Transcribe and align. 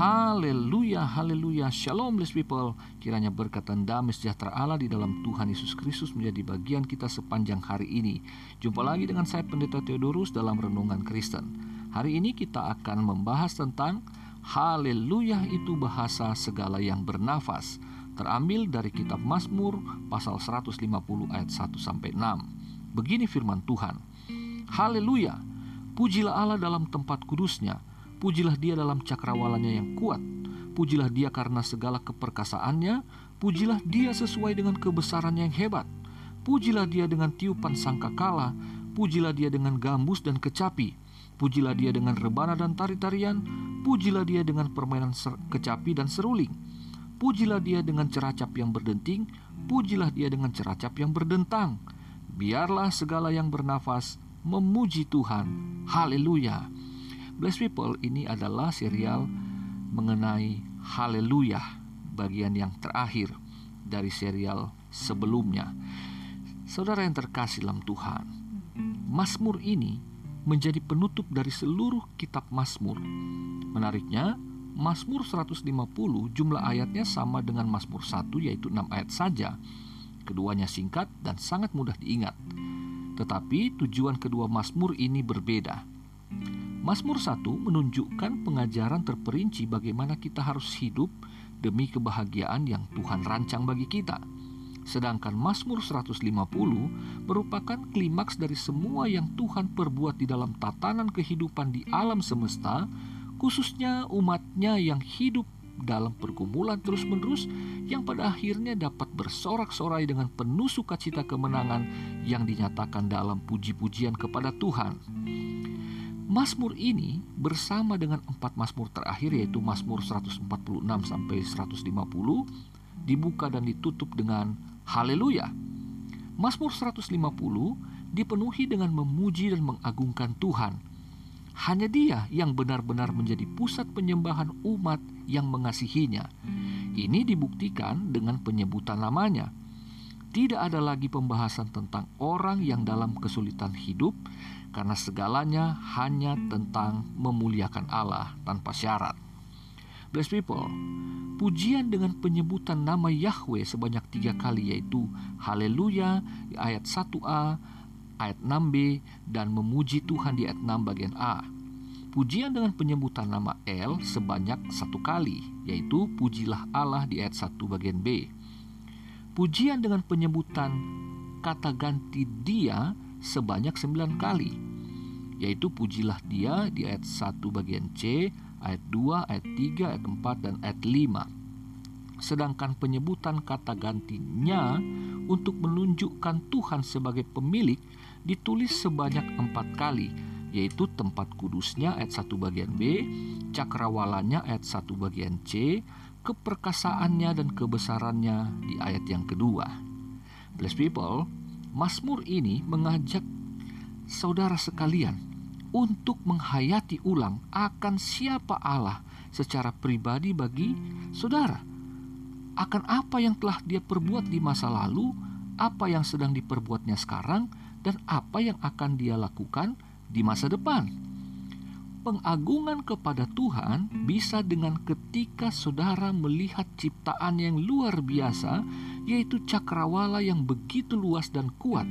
Haleluya, 0.00 1.04
haleluya, 1.04 1.68
shalom 1.68 2.16
blessed 2.16 2.32
people. 2.32 2.72
Kiranya 3.04 3.28
berkat 3.28 3.68
dan 3.68 3.84
damai 3.84 4.16
sejahtera 4.16 4.48
Allah 4.48 4.80
di 4.80 4.88
dalam 4.88 5.20
Tuhan 5.20 5.52
Yesus 5.52 5.76
Kristus 5.76 6.16
menjadi 6.16 6.40
bagian 6.40 6.88
kita 6.88 7.04
sepanjang 7.04 7.60
hari 7.60 7.84
ini. 7.84 8.24
Jumpa 8.64 8.80
lagi 8.80 9.04
dengan 9.04 9.28
saya 9.28 9.44
Pendeta 9.44 9.84
Theodorus 9.84 10.32
dalam 10.32 10.56
Renungan 10.56 11.04
Kristen. 11.04 11.52
Hari 11.92 12.16
ini 12.16 12.32
kita 12.32 12.72
akan 12.80 13.12
membahas 13.12 13.52
tentang 13.52 14.00
Haleluya 14.40 15.44
itu 15.52 15.76
bahasa 15.76 16.32
segala 16.32 16.80
yang 16.80 17.04
bernafas. 17.04 17.76
Terambil 18.16 18.72
dari 18.72 18.88
kitab 18.88 19.20
Mazmur 19.20 19.84
pasal 20.08 20.40
150 20.40 20.80
ayat 21.28 21.52
1 21.52 21.76
sampai 21.76 22.16
6 22.16 22.96
Begini 22.96 23.28
firman 23.28 23.60
Tuhan. 23.68 24.00
Haleluya, 24.64 25.36
pujilah 25.92 26.32
Allah 26.32 26.56
dalam 26.56 26.88
tempat 26.88 27.20
kudusnya 27.28 27.89
Pujilah 28.20 28.60
dia 28.60 28.76
dalam 28.76 29.00
cakrawalanya 29.00 29.80
yang 29.80 29.96
kuat. 29.96 30.20
Pujilah 30.76 31.08
dia 31.08 31.32
karena 31.32 31.64
segala 31.64 32.04
keperkasaannya. 32.04 33.00
Pujilah 33.40 33.80
dia 33.88 34.12
sesuai 34.12 34.60
dengan 34.60 34.76
kebesarannya 34.76 35.48
yang 35.48 35.56
hebat. 35.56 35.88
Pujilah 36.44 36.84
dia 36.84 37.08
dengan 37.08 37.32
tiupan 37.32 37.72
sangkakala. 37.72 38.52
Pujilah 38.92 39.32
dia 39.32 39.48
dengan 39.48 39.80
gambus 39.80 40.20
dan 40.20 40.36
kecapi. 40.36 41.00
Pujilah 41.40 41.72
dia 41.72 41.96
dengan 41.96 42.12
rebana 42.12 42.52
dan 42.52 42.76
tari-tarian. 42.76 43.40
Pujilah 43.80 44.28
dia 44.28 44.44
dengan 44.44 44.68
permainan 44.68 45.16
kecapi 45.48 45.96
dan 45.96 46.04
seruling. 46.04 46.52
Pujilah 47.16 47.64
dia 47.64 47.80
dengan 47.80 48.12
ceracap 48.12 48.52
yang 48.52 48.68
berdenting. 48.68 49.24
Pujilah 49.64 50.12
dia 50.12 50.28
dengan 50.28 50.52
ceracap 50.52 50.92
yang 51.00 51.16
berdentang. 51.16 51.80
Biarlah 52.36 52.92
segala 52.92 53.32
yang 53.32 53.48
bernafas 53.48 54.20
memuji 54.44 55.08
Tuhan. 55.08 55.48
Haleluya! 55.88 56.79
Blessed 57.40 57.72
People 57.72 57.96
ini 58.04 58.28
adalah 58.28 58.68
serial 58.68 59.24
mengenai 59.96 60.60
Haleluya 60.84 61.80
bagian 62.12 62.52
yang 62.52 62.76
terakhir 62.84 63.32
dari 63.80 64.12
serial 64.12 64.76
sebelumnya. 64.92 65.72
Saudara 66.68 67.00
yang 67.00 67.16
terkasih 67.16 67.64
dalam 67.64 67.80
Tuhan, 67.80 68.28
Mazmur 69.08 69.56
ini 69.64 69.96
menjadi 70.44 70.84
penutup 70.84 71.24
dari 71.32 71.48
seluruh 71.48 72.12
kitab 72.20 72.44
Mazmur. 72.52 73.00
Menariknya, 73.72 74.36
Mazmur 74.76 75.24
150 75.24 75.64
jumlah 76.36 76.60
ayatnya 76.60 77.08
sama 77.08 77.40
dengan 77.40 77.64
Mazmur 77.72 78.04
1 78.04 78.36
yaitu 78.44 78.68
6 78.68 78.84
ayat 78.92 79.08
saja. 79.08 79.56
Keduanya 80.28 80.68
singkat 80.68 81.08
dan 81.24 81.40
sangat 81.40 81.72
mudah 81.72 81.96
diingat. 81.96 82.36
Tetapi 83.16 83.80
tujuan 83.80 84.20
kedua 84.20 84.44
Mazmur 84.44 84.92
ini 85.00 85.24
berbeda. 85.24 85.99
Mazmur 86.90 87.22
1 87.22 87.46
menunjukkan 87.46 88.42
pengajaran 88.42 89.06
terperinci 89.06 89.62
bagaimana 89.70 90.18
kita 90.18 90.42
harus 90.42 90.74
hidup 90.82 91.06
demi 91.62 91.86
kebahagiaan 91.86 92.66
yang 92.66 92.82
Tuhan 92.98 93.22
rancang 93.22 93.62
bagi 93.62 93.86
kita. 93.86 94.18
Sedangkan 94.82 95.30
Mazmur 95.30 95.78
150 95.86 96.18
merupakan 97.30 97.78
klimaks 97.94 98.34
dari 98.34 98.58
semua 98.58 99.06
yang 99.06 99.30
Tuhan 99.38 99.70
perbuat 99.70 100.18
di 100.18 100.26
dalam 100.26 100.50
tatanan 100.58 101.14
kehidupan 101.14 101.70
di 101.70 101.86
alam 101.94 102.18
semesta, 102.18 102.90
khususnya 103.38 104.10
umatnya 104.10 104.74
yang 104.74 104.98
hidup 104.98 105.46
dalam 105.78 106.10
pergumulan 106.18 106.82
terus-menerus 106.82 107.46
yang 107.86 108.02
pada 108.02 108.34
akhirnya 108.34 108.74
dapat 108.74 109.06
bersorak-sorai 109.14 110.10
dengan 110.10 110.26
penuh 110.26 110.66
sukacita 110.66 111.22
kemenangan 111.22 111.86
yang 112.26 112.42
dinyatakan 112.42 113.06
dalam 113.06 113.38
puji-pujian 113.46 114.18
kepada 114.18 114.50
Tuhan. 114.58 114.98
Mazmur 116.30 116.78
ini 116.78 117.18
bersama 117.34 117.98
dengan 117.98 118.22
empat 118.22 118.54
Mazmur 118.54 118.86
terakhir 118.94 119.34
yaitu 119.34 119.58
Mazmur 119.58 119.98
146 119.98 120.46
sampai 121.02 121.42
150 121.42 121.82
dibuka 123.02 123.50
dan 123.50 123.66
ditutup 123.66 124.14
dengan 124.14 124.54
haleluya. 124.86 125.50
Mazmur 126.38 126.70
150 126.70 127.10
dipenuhi 128.14 128.70
dengan 128.70 128.94
memuji 128.94 129.50
dan 129.50 129.74
mengagungkan 129.74 130.38
Tuhan. 130.38 130.78
Hanya 131.66 131.90
Dia 131.90 132.30
yang 132.30 132.54
benar-benar 132.54 133.10
menjadi 133.10 133.42
pusat 133.58 133.90
penyembahan 133.90 134.54
umat 134.62 135.02
yang 135.26 135.50
mengasihinya. 135.50 136.30
Ini 136.94 137.26
dibuktikan 137.26 138.14
dengan 138.14 138.38
penyebutan 138.38 139.02
namanya. 139.02 139.50
Tidak 140.30 140.62
ada 140.62 140.78
lagi 140.78 141.10
pembahasan 141.10 141.74
tentang 141.74 142.06
orang 142.22 142.62
yang 142.62 142.86
dalam 142.86 143.18
kesulitan 143.18 143.74
hidup 143.74 144.14
karena 144.70 144.94
segalanya 144.94 145.74
hanya 145.98 146.38
tentang 146.46 147.02
memuliakan 147.18 147.90
Allah 147.90 148.38
tanpa 148.46 148.70
syarat. 148.70 149.18
Blessed 150.14 150.38
people, 150.38 150.70
pujian 151.34 151.90
dengan 151.90 152.14
penyebutan 152.22 152.86
nama 152.86 153.10
Yahweh 153.10 153.66
sebanyak 153.66 154.06
tiga 154.14 154.38
kali 154.38 154.70
yaitu 154.70 155.10
Haleluya 155.42 156.22
di 156.46 156.54
ayat 156.54 156.86
1a, 156.86 157.58
ayat 158.22 158.38
6b, 158.38 159.02
dan 159.26 159.50
memuji 159.50 159.98
Tuhan 160.06 160.38
di 160.38 160.46
ayat 160.46 160.62
6 160.62 160.86
bagian 160.86 161.14
A. 161.18 161.42
Pujian 162.14 162.54
dengan 162.54 162.70
penyebutan 162.70 163.26
nama 163.26 163.58
El 163.66 163.98
sebanyak 163.98 164.70
satu 164.70 165.02
kali, 165.02 165.42
yaitu 165.66 166.06
Pujilah 166.14 166.70
Allah 166.70 167.02
di 167.10 167.18
ayat 167.18 167.34
1 167.34 167.58
bagian 167.66 167.98
B. 167.98 168.30
Pujian 169.30 169.78
dengan 169.78 170.02
penyebutan 170.02 170.72
kata 171.40 171.72
ganti 171.72 172.26
dia 172.44 172.92
sebanyak 173.22 173.78
sembilan 173.78 174.12
kali 174.18 174.52
yaitu 175.40 175.72
pujilah 175.72 176.20
dia 176.28 176.68
di 176.68 176.84
ayat 176.84 177.00
1 177.00 177.40
bagian 177.48 177.88
C, 177.96 178.28
ayat 178.60 178.82
2, 178.92 179.24
ayat 179.24 179.46
3, 179.56 179.90
ayat 179.96 180.04
4, 180.04 180.44
dan 180.44 180.54
ayat 180.60 180.80
5. 180.84 182.20
Sedangkan 182.20 182.76
penyebutan 182.76 183.40
kata 183.40 183.72
gantinya 183.72 184.76
untuk 185.32 185.56
menunjukkan 185.56 186.52
Tuhan 186.52 186.84
sebagai 186.84 187.24
pemilik 187.24 187.80
ditulis 188.20 188.68
sebanyak 188.68 189.24
empat 189.40 189.80
kali, 189.80 190.12
yaitu 190.52 190.84
tempat 190.92 191.32
kudusnya 191.40 191.96
ayat 191.96 192.12
1 192.20 192.36
bagian 192.36 192.76
B, 192.76 193.08
cakrawalanya 193.56 194.44
ayat 194.44 194.68
1 194.68 194.92
bagian 194.92 195.40
C, 195.48 195.80
keperkasaannya 196.20 197.30
dan 197.36 197.48
kebesarannya 197.52 198.36
di 198.64 198.74
ayat 198.80 199.04
yang 199.08 199.24
kedua. 199.24 199.66
Blessed 200.56 200.76
people, 200.76 201.24
Mazmur 201.72 202.20
ini 202.26 202.60
mengajak 202.66 203.22
saudara 204.10 204.58
sekalian 204.58 205.16
untuk 205.70 206.18
menghayati 206.26 206.98
ulang 207.06 207.38
akan 207.54 207.94
siapa 207.96 208.58
Allah 208.58 209.06
secara 209.30 209.70
pribadi 209.70 210.34
bagi 210.34 210.74
saudara. 211.14 211.62
Akan 212.58 212.82
apa 212.90 213.22
yang 213.22 213.38
telah 213.38 213.62
dia 213.62 213.78
perbuat 213.78 214.26
di 214.26 214.42
masa 214.42 214.66
lalu, 214.68 215.14
apa 215.56 215.86
yang 215.86 216.02
sedang 216.02 216.34
diperbuatnya 216.34 216.98
sekarang, 216.98 217.48
dan 217.80 217.96
apa 218.04 218.42
yang 218.42 218.58
akan 218.60 218.98
dia 218.98 219.14
lakukan 219.16 219.78
di 220.10 220.20
masa 220.20 220.50
depan. 220.50 221.09
Pengagungan 222.00 222.80
kepada 222.80 223.28
Tuhan 223.36 223.92
bisa 224.08 224.40
dengan 224.40 224.80
ketika 224.88 225.52
saudara 225.52 226.16
melihat 226.16 226.64
ciptaan 226.80 227.36
yang 227.36 227.60
luar 227.60 228.00
biasa, 228.00 228.64
yaitu 229.04 229.44
cakrawala 229.44 230.24
yang 230.24 230.48
begitu 230.48 230.96
luas 230.96 231.28
dan 231.28 231.52
kuat, 231.60 231.84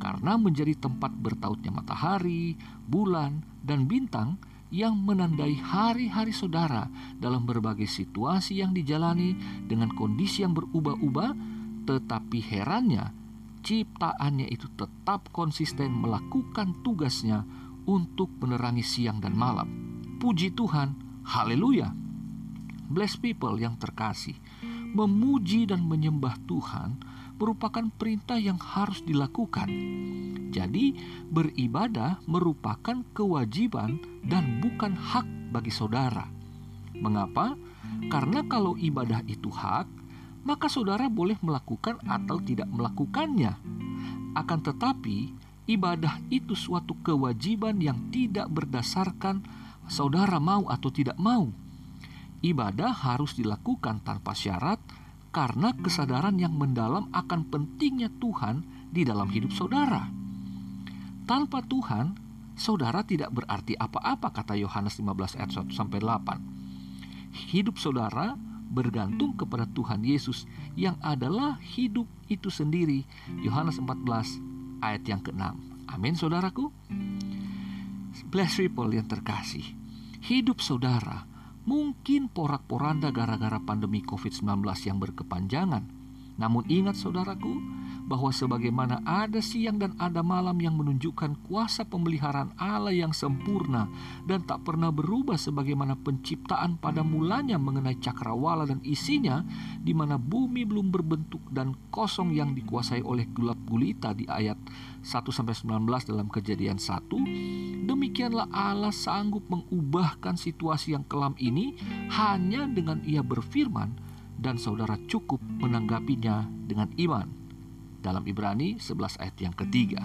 karena 0.00 0.40
menjadi 0.40 0.72
tempat 0.80 1.12
bertautnya 1.12 1.76
matahari, 1.76 2.56
bulan, 2.88 3.44
dan 3.60 3.84
bintang 3.84 4.40
yang 4.72 4.96
menandai 4.96 5.60
hari-hari 5.60 6.32
saudara 6.32 6.88
dalam 7.20 7.44
berbagai 7.44 7.84
situasi 7.84 8.64
yang 8.64 8.72
dijalani 8.72 9.36
dengan 9.68 9.92
kondisi 9.92 10.40
yang 10.40 10.56
berubah-ubah, 10.56 11.36
tetapi 11.84 12.38
herannya 12.40 13.12
ciptaannya 13.60 14.48
itu 14.48 14.72
tetap 14.72 15.28
konsisten 15.36 15.92
melakukan 16.00 16.80
tugasnya 16.80 17.44
untuk 17.88 18.32
menerangi 18.40 18.84
siang 18.84 19.22
dan 19.22 19.32
malam. 19.32 19.68
Puji 20.20 20.52
Tuhan, 20.52 21.22
haleluya. 21.24 21.92
Bless 22.90 23.14
people 23.14 23.54
yang 23.56 23.78
terkasih, 23.78 24.34
memuji 24.92 25.64
dan 25.64 25.86
menyembah 25.86 26.34
Tuhan 26.50 26.98
merupakan 27.40 27.88
perintah 27.96 28.36
yang 28.36 28.60
harus 28.60 29.00
dilakukan. 29.00 29.72
Jadi, 30.52 30.92
beribadah 31.32 32.20
merupakan 32.28 33.00
kewajiban 33.16 33.96
dan 34.20 34.60
bukan 34.60 34.92
hak 34.92 35.24
bagi 35.48 35.72
saudara. 35.72 36.28
Mengapa? 37.00 37.56
Karena 38.12 38.44
kalau 38.44 38.76
ibadah 38.76 39.24
itu 39.24 39.48
hak, 39.48 39.88
maka 40.44 40.68
saudara 40.68 41.08
boleh 41.08 41.40
melakukan 41.40 41.96
atau 42.04 42.36
tidak 42.44 42.68
melakukannya. 42.68 43.56
Akan 44.36 44.60
tetapi, 44.60 45.32
ibadah 45.70 46.18
itu 46.34 46.58
suatu 46.58 46.98
kewajiban 47.06 47.78
yang 47.78 48.10
tidak 48.10 48.50
berdasarkan 48.50 49.46
saudara 49.86 50.42
mau 50.42 50.66
atau 50.66 50.90
tidak 50.90 51.14
mau. 51.14 51.46
Ibadah 52.42 52.90
harus 52.90 53.38
dilakukan 53.38 54.02
tanpa 54.02 54.34
syarat 54.34 54.82
karena 55.30 55.70
kesadaran 55.78 56.34
yang 56.42 56.50
mendalam 56.50 57.06
akan 57.14 57.46
pentingnya 57.46 58.10
Tuhan 58.18 58.66
di 58.90 59.06
dalam 59.06 59.30
hidup 59.30 59.54
saudara. 59.54 60.10
Tanpa 61.30 61.62
Tuhan, 61.62 62.18
saudara 62.58 63.06
tidak 63.06 63.30
berarti 63.30 63.78
apa-apa 63.78 64.34
kata 64.34 64.58
Yohanes 64.58 64.98
15 64.98 65.38
ayat 65.38 65.50
1 65.54 65.70
sampai 65.70 66.02
8. 66.02 67.54
Hidup 67.54 67.78
saudara 67.78 68.34
bergantung 68.70 69.38
kepada 69.38 69.70
Tuhan 69.70 70.02
Yesus 70.02 70.50
yang 70.74 70.98
adalah 70.98 71.62
hidup 71.62 72.10
itu 72.26 72.50
sendiri. 72.50 73.06
Yohanes 73.46 73.78
14 73.78 74.49
ayat 74.80 75.04
yang 75.06 75.22
ke-6. 75.24 75.44
Amin 75.92 76.14
saudaraku. 76.16 76.72
Bless 78.30 78.58
people 78.58 78.90
yang 78.92 79.06
terkasih. 79.08 79.64
Hidup 80.20 80.60
saudara 80.60 81.24
mungkin 81.64 82.32
porak-poranda 82.32 83.12
gara-gara 83.14 83.60
pandemi 83.62 84.00
COVID-19 84.02 84.64
yang 84.86 84.98
berkepanjangan. 84.98 85.84
Namun 86.40 86.64
ingat 86.72 86.96
saudaraku, 86.96 87.52
bahwa 88.10 88.34
sebagaimana 88.34 89.06
ada 89.06 89.38
siang 89.38 89.78
dan 89.78 89.94
ada 90.02 90.18
malam 90.26 90.58
yang 90.58 90.74
menunjukkan 90.74 91.46
kuasa 91.46 91.86
pemeliharaan 91.86 92.50
Allah 92.58 92.90
yang 92.90 93.14
sempurna 93.14 93.86
dan 94.26 94.42
tak 94.42 94.66
pernah 94.66 94.90
berubah 94.90 95.38
sebagaimana 95.38 95.94
penciptaan 95.94 96.82
pada 96.82 97.06
mulanya 97.06 97.54
mengenai 97.54 98.02
cakrawala 98.02 98.66
dan 98.66 98.82
isinya 98.82 99.46
di 99.78 99.94
mana 99.94 100.18
bumi 100.18 100.66
belum 100.66 100.90
berbentuk 100.90 101.38
dan 101.54 101.78
kosong 101.94 102.34
yang 102.34 102.50
dikuasai 102.50 103.06
oleh 103.06 103.30
gelap 103.30 103.62
gulita 103.62 104.10
di 104.10 104.26
ayat 104.26 104.58
1 105.06 105.30
sampai 105.30 105.54
19 105.54 106.10
dalam 106.10 106.26
Kejadian 106.26 106.82
1 106.82 107.86
demikianlah 107.86 108.50
Allah 108.50 108.90
sanggup 108.90 109.46
mengubahkan 109.46 110.34
situasi 110.34 110.98
yang 110.98 111.06
kelam 111.06 111.38
ini 111.38 111.78
hanya 112.10 112.66
dengan 112.66 112.98
ia 113.06 113.22
berfirman 113.22 113.94
dan 114.34 114.58
saudara 114.58 114.98
cukup 115.06 115.38
menanggapinya 115.62 116.48
dengan 116.66 116.90
iman 116.98 117.40
dalam 118.00 118.24
Ibrani 118.24 118.80
11 118.80 119.20
ayat 119.20 119.36
yang 119.38 119.54
ketiga. 119.54 120.02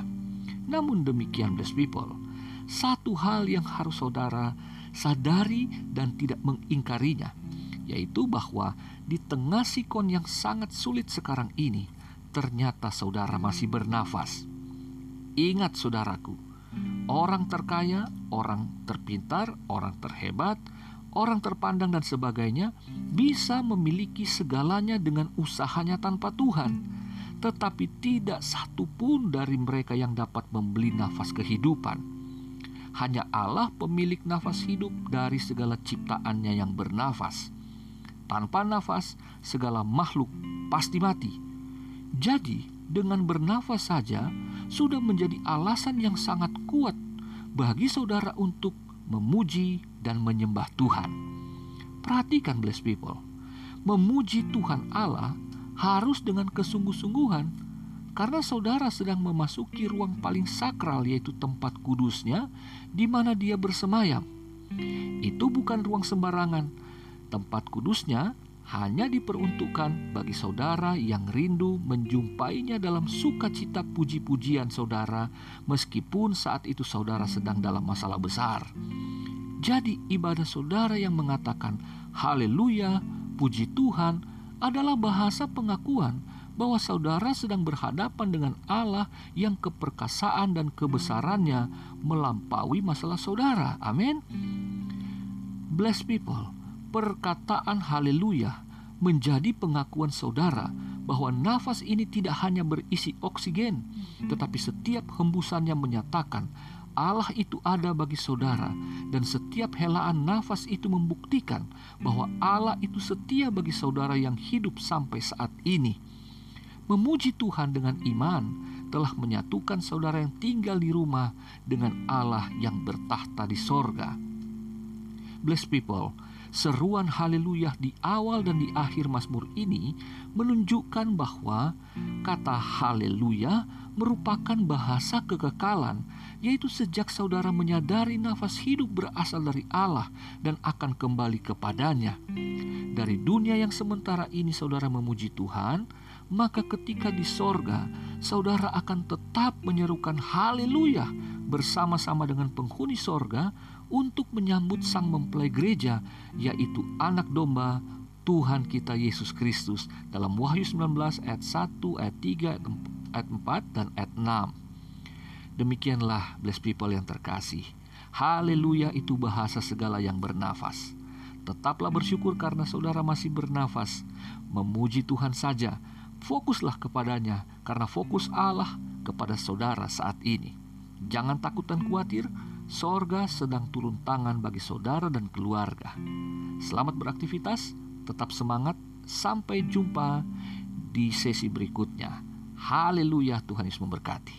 Namun 0.68 1.07
demikian 1.07 1.56
blessed 1.56 1.74
people, 1.74 2.12
satu 2.68 3.15
hal 3.15 3.47
yang 3.47 3.63
harus 3.63 3.97
saudara 4.03 4.53
sadari 4.95 5.68
dan 5.92 6.15
tidak 6.15 6.39
mengingkarinya, 6.44 7.36
yaitu 7.88 8.25
bahwa 8.25 8.74
di 9.03 9.19
tengah 9.19 9.68
sikon 9.68 10.07
yang 10.07 10.25
sangat 10.25 10.71
sulit 10.71 11.12
sekarang 11.12 11.51
ini, 11.59 11.88
ternyata 12.31 12.89
saudara 12.89 13.36
masih 13.36 13.68
bernafas. 13.68 14.48
Ingat 15.36 15.75
saudaraku, 15.75 16.33
orang 17.12 17.51
terkaya, 17.51 18.07
orang 18.31 18.71
terpintar, 18.88 19.53
orang 19.68 20.00
terhebat, 20.00 20.57
orang 21.12 21.44
terpandang 21.44 21.91
dan 21.91 22.03
sebagainya 22.03 22.71
bisa 23.12 23.59
memiliki 23.63 24.24
segalanya 24.24 24.95
dengan 24.95 25.31
usahanya 25.36 26.00
tanpa 26.00 26.31
Tuhan 26.31 27.03
tetapi 27.40 28.02
tidak 28.02 28.42
satu 28.42 28.88
pun 28.88 29.32
dari 29.32 29.60
mereka 29.60 29.94
yang 29.94 30.16
dapat 30.16 30.48
membeli 30.52 30.92
nafas 30.92 31.36
kehidupan. 31.36 32.00
Hanya 32.96 33.28
Allah 33.36 33.76
pemilik 33.76 34.24
nafas 34.24 34.64
hidup 34.64 34.92
dari 35.12 35.36
segala 35.36 35.76
ciptaannya 35.76 36.56
yang 36.56 36.72
bernafas. 36.74 37.52
Tanpa 38.26 38.64
nafas, 38.64 39.20
segala 39.44 39.84
makhluk 39.84 40.32
pasti 40.72 40.98
mati. 40.98 41.30
Jadi, 42.16 42.66
dengan 42.88 43.28
bernafas 43.28 43.92
saja 43.92 44.32
sudah 44.72 45.04
menjadi 45.04 45.38
alasan 45.44 46.00
yang 46.00 46.16
sangat 46.16 46.54
kuat 46.66 46.96
bagi 47.52 47.92
saudara 47.92 48.32
untuk 48.40 48.74
memuji 49.12 49.84
dan 50.02 50.24
menyembah 50.24 50.72
Tuhan. 50.80 51.10
Perhatikan, 52.02 52.62
blessed 52.62 52.86
people, 52.86 53.18
memuji 53.86 54.46
Tuhan 54.50 54.90
Allah 54.94 55.34
harus 55.75 56.24
dengan 56.24 56.48
kesungguh-sungguhan 56.48 57.51
karena 58.16 58.39
saudara 58.39 58.88
sedang 58.88 59.19
memasuki 59.19 59.92
ruang 59.92 60.24
paling 60.24 60.48
sakral 60.48 61.04
yaitu 61.04 61.36
tempat 61.36 61.75
kudusnya 61.83 62.48
di 62.88 63.12
mana 63.12 63.36
dia 63.36 63.60
bersemayam. 63.60 64.24
Itu 65.19 65.51
bukan 65.51 65.83
ruang 65.83 66.07
sembarangan. 66.07 66.72
Tempat 67.27 67.68
kudusnya 67.68 68.31
hanya 68.72 69.06
diperuntukkan 69.06 70.16
bagi 70.16 70.33
saudara 70.33 70.98
yang 70.98 71.30
rindu 71.30 71.77
menjumpainya 71.83 72.81
dalam 72.81 73.06
sukacita 73.06 73.86
puji-pujian 73.86 74.74
saudara 74.74 75.30
meskipun 75.69 76.33
saat 76.33 76.66
itu 76.66 76.81
saudara 76.81 77.30
sedang 77.30 77.62
dalam 77.62 77.86
masalah 77.86 78.18
besar. 78.18 78.66
Jadi 79.62 80.01
ibadah 80.10 80.48
saudara 80.48 80.95
yang 80.98 81.13
mengatakan 81.13 81.77
haleluya, 82.16 83.04
puji 83.38 83.75
Tuhan, 83.75 84.35
adalah 84.65 84.97
bahasa 84.97 85.45
pengakuan 85.45 86.25
bahwa 86.56 86.79
saudara 86.79 87.35
sedang 87.35 87.67
berhadapan 87.67 88.27
dengan 88.31 88.53
Allah 88.65 89.12
yang 89.35 89.59
keperkasaan 89.59 90.56
dan 90.56 90.71
kebesarannya 90.71 91.67
melampaui 92.00 92.79
masalah 92.79 93.19
saudara. 93.19 93.75
Amin. 93.83 94.23
Bless 95.75 96.01
people, 96.01 96.56
perkataan 96.95 97.83
haleluya 97.91 98.63
menjadi 99.03 99.51
pengakuan 99.51 100.07
saudara 100.07 100.71
bahwa 101.06 101.29
nafas 101.29 101.85
ini 101.85 102.07
tidak 102.09 102.41
hanya 102.41 102.65
berisi 102.65 103.13
oksigen, 103.21 103.85
tetapi 104.25 104.57
setiap 104.57 105.06
hembusannya 105.19 105.77
menyatakan 105.77 106.50
Allah 106.95 107.27
itu 107.36 107.59
ada 107.62 107.92
bagi 107.92 108.15
saudara, 108.15 108.71
dan 109.12 109.27
setiap 109.27 109.75
helaan 109.75 110.24
nafas 110.24 110.63
itu 110.65 110.88
membuktikan 110.88 111.68
bahwa 112.00 112.31
Allah 112.39 112.80
itu 112.80 112.97
setia 113.03 113.51
bagi 113.51 113.75
saudara 113.75 114.15
yang 114.15 114.39
hidup 114.39 114.80
sampai 114.80 115.19
saat 115.19 115.51
ini. 115.68 116.00
Memuji 116.88 117.36
Tuhan 117.36 117.75
dengan 117.75 118.00
iman 118.07 118.44
telah 118.89 119.12
menyatukan 119.18 119.83
saudara 119.83 120.24
yang 120.24 120.31
tinggal 120.39 120.80
di 120.80 120.94
rumah 120.94 121.36
dengan 121.68 122.07
Allah 122.07 122.47
yang 122.62 122.88
bertahta 122.88 123.44
di 123.44 123.57
sorga. 123.59 124.15
Bless 125.44 125.68
people, 125.68 126.15
seruan 126.56 127.12
haleluya 127.12 127.75
di 127.75 127.91
awal 128.00 128.41
dan 128.41 128.63
di 128.63 128.71
akhir 128.71 129.12
Mazmur 129.12 129.51
ini 129.59 129.91
menunjukkan 130.31 131.19
bahwa 131.19 131.75
kata 132.24 132.56
haleluya 132.56 133.68
merupakan 133.95 134.59
bahasa 134.59 135.24
kekekalan, 135.24 136.03
yaitu 136.44 136.68
sejak 136.68 137.07
saudara 137.07 137.50
menyadari 137.50 138.19
nafas 138.19 138.59
hidup 138.59 138.92
berasal 138.92 139.42
dari 139.42 139.63
Allah 139.71 140.12
dan 140.44 140.59
akan 140.62 140.94
kembali 140.95 141.39
kepadanya. 141.39 142.19
Dari 142.95 143.19
dunia 143.19 143.59
yang 143.59 143.71
sementara 143.71 144.27
ini 144.31 144.56
saudara 144.56 144.88
memuji 144.88 145.31
Tuhan, 145.31 145.88
maka 146.31 146.63
ketika 146.63 147.12
di 147.12 147.24
sorga, 147.27 147.88
saudara 148.19 148.71
akan 148.71 149.07
tetap 149.07 149.59
menyerukan 149.63 150.15
haleluya 150.15 151.07
bersama-sama 151.48 152.24
dengan 152.27 152.51
penghuni 152.51 152.95
sorga 152.95 153.51
untuk 153.91 154.27
menyambut 154.31 154.81
sang 154.81 155.12
mempelai 155.12 155.51
gereja, 155.51 156.00
yaitu 156.36 156.84
anak 156.98 157.27
domba 157.31 157.84
Tuhan 158.25 158.65
kita 158.65 158.98
Yesus 158.98 159.29
Kristus 159.31 159.86
dalam 160.10 160.34
Wahyu 160.34 160.65
19 160.65 160.98
ayat 161.29 161.46
1, 161.46 162.01
ayat 162.01 162.15
3, 162.20 162.51
ayat 162.58 162.63
4 162.65 162.95
dan 163.24 163.95
ayat 163.95 164.12
6. 164.12 165.55
Demikianlah 165.55 166.36
blessed 166.43 166.60
people 166.60 166.91
yang 166.91 167.07
terkasih. 167.07 167.63
Haleluya 168.12 168.91
itu 168.91 169.15
bahasa 169.15 169.63
segala 169.63 170.03
yang 170.03 170.19
bernafas. 170.19 170.91
Tetaplah 171.48 171.93
bersyukur 171.93 172.36
karena 172.36 172.67
saudara 172.67 173.00
masih 173.05 173.31
bernafas. 173.31 174.03
Memuji 174.51 175.07
Tuhan 175.07 175.31
saja. 175.31 175.79
Fokuslah 176.27 176.75
kepadanya 176.75 177.48
karena 177.63 177.88
fokus 177.88 178.27
Allah 178.36 178.75
kepada 179.07 179.39
saudara 179.39 179.88
saat 179.88 180.19
ini. 180.25 180.57
Jangan 181.07 181.39
takut 181.39 181.63
dan 181.63 181.86
khawatir, 181.86 182.27
sorga 182.67 183.29
sedang 183.29 183.69
turun 183.69 184.01
tangan 184.03 184.41
bagi 184.41 184.60
saudara 184.60 185.07
dan 185.07 185.29
keluarga. 185.29 185.93
Selamat 186.60 186.98
beraktivitas, 186.98 187.77
tetap 188.10 188.34
semangat, 188.34 188.75
sampai 189.05 189.63
jumpa 189.69 190.25
di 190.91 191.13
sesi 191.13 191.45
berikutnya. 191.45 192.35
Haleluya, 192.65 193.45
Tuhan 193.45 193.69
Yesus 193.69 193.77
memberkati. 193.77 194.34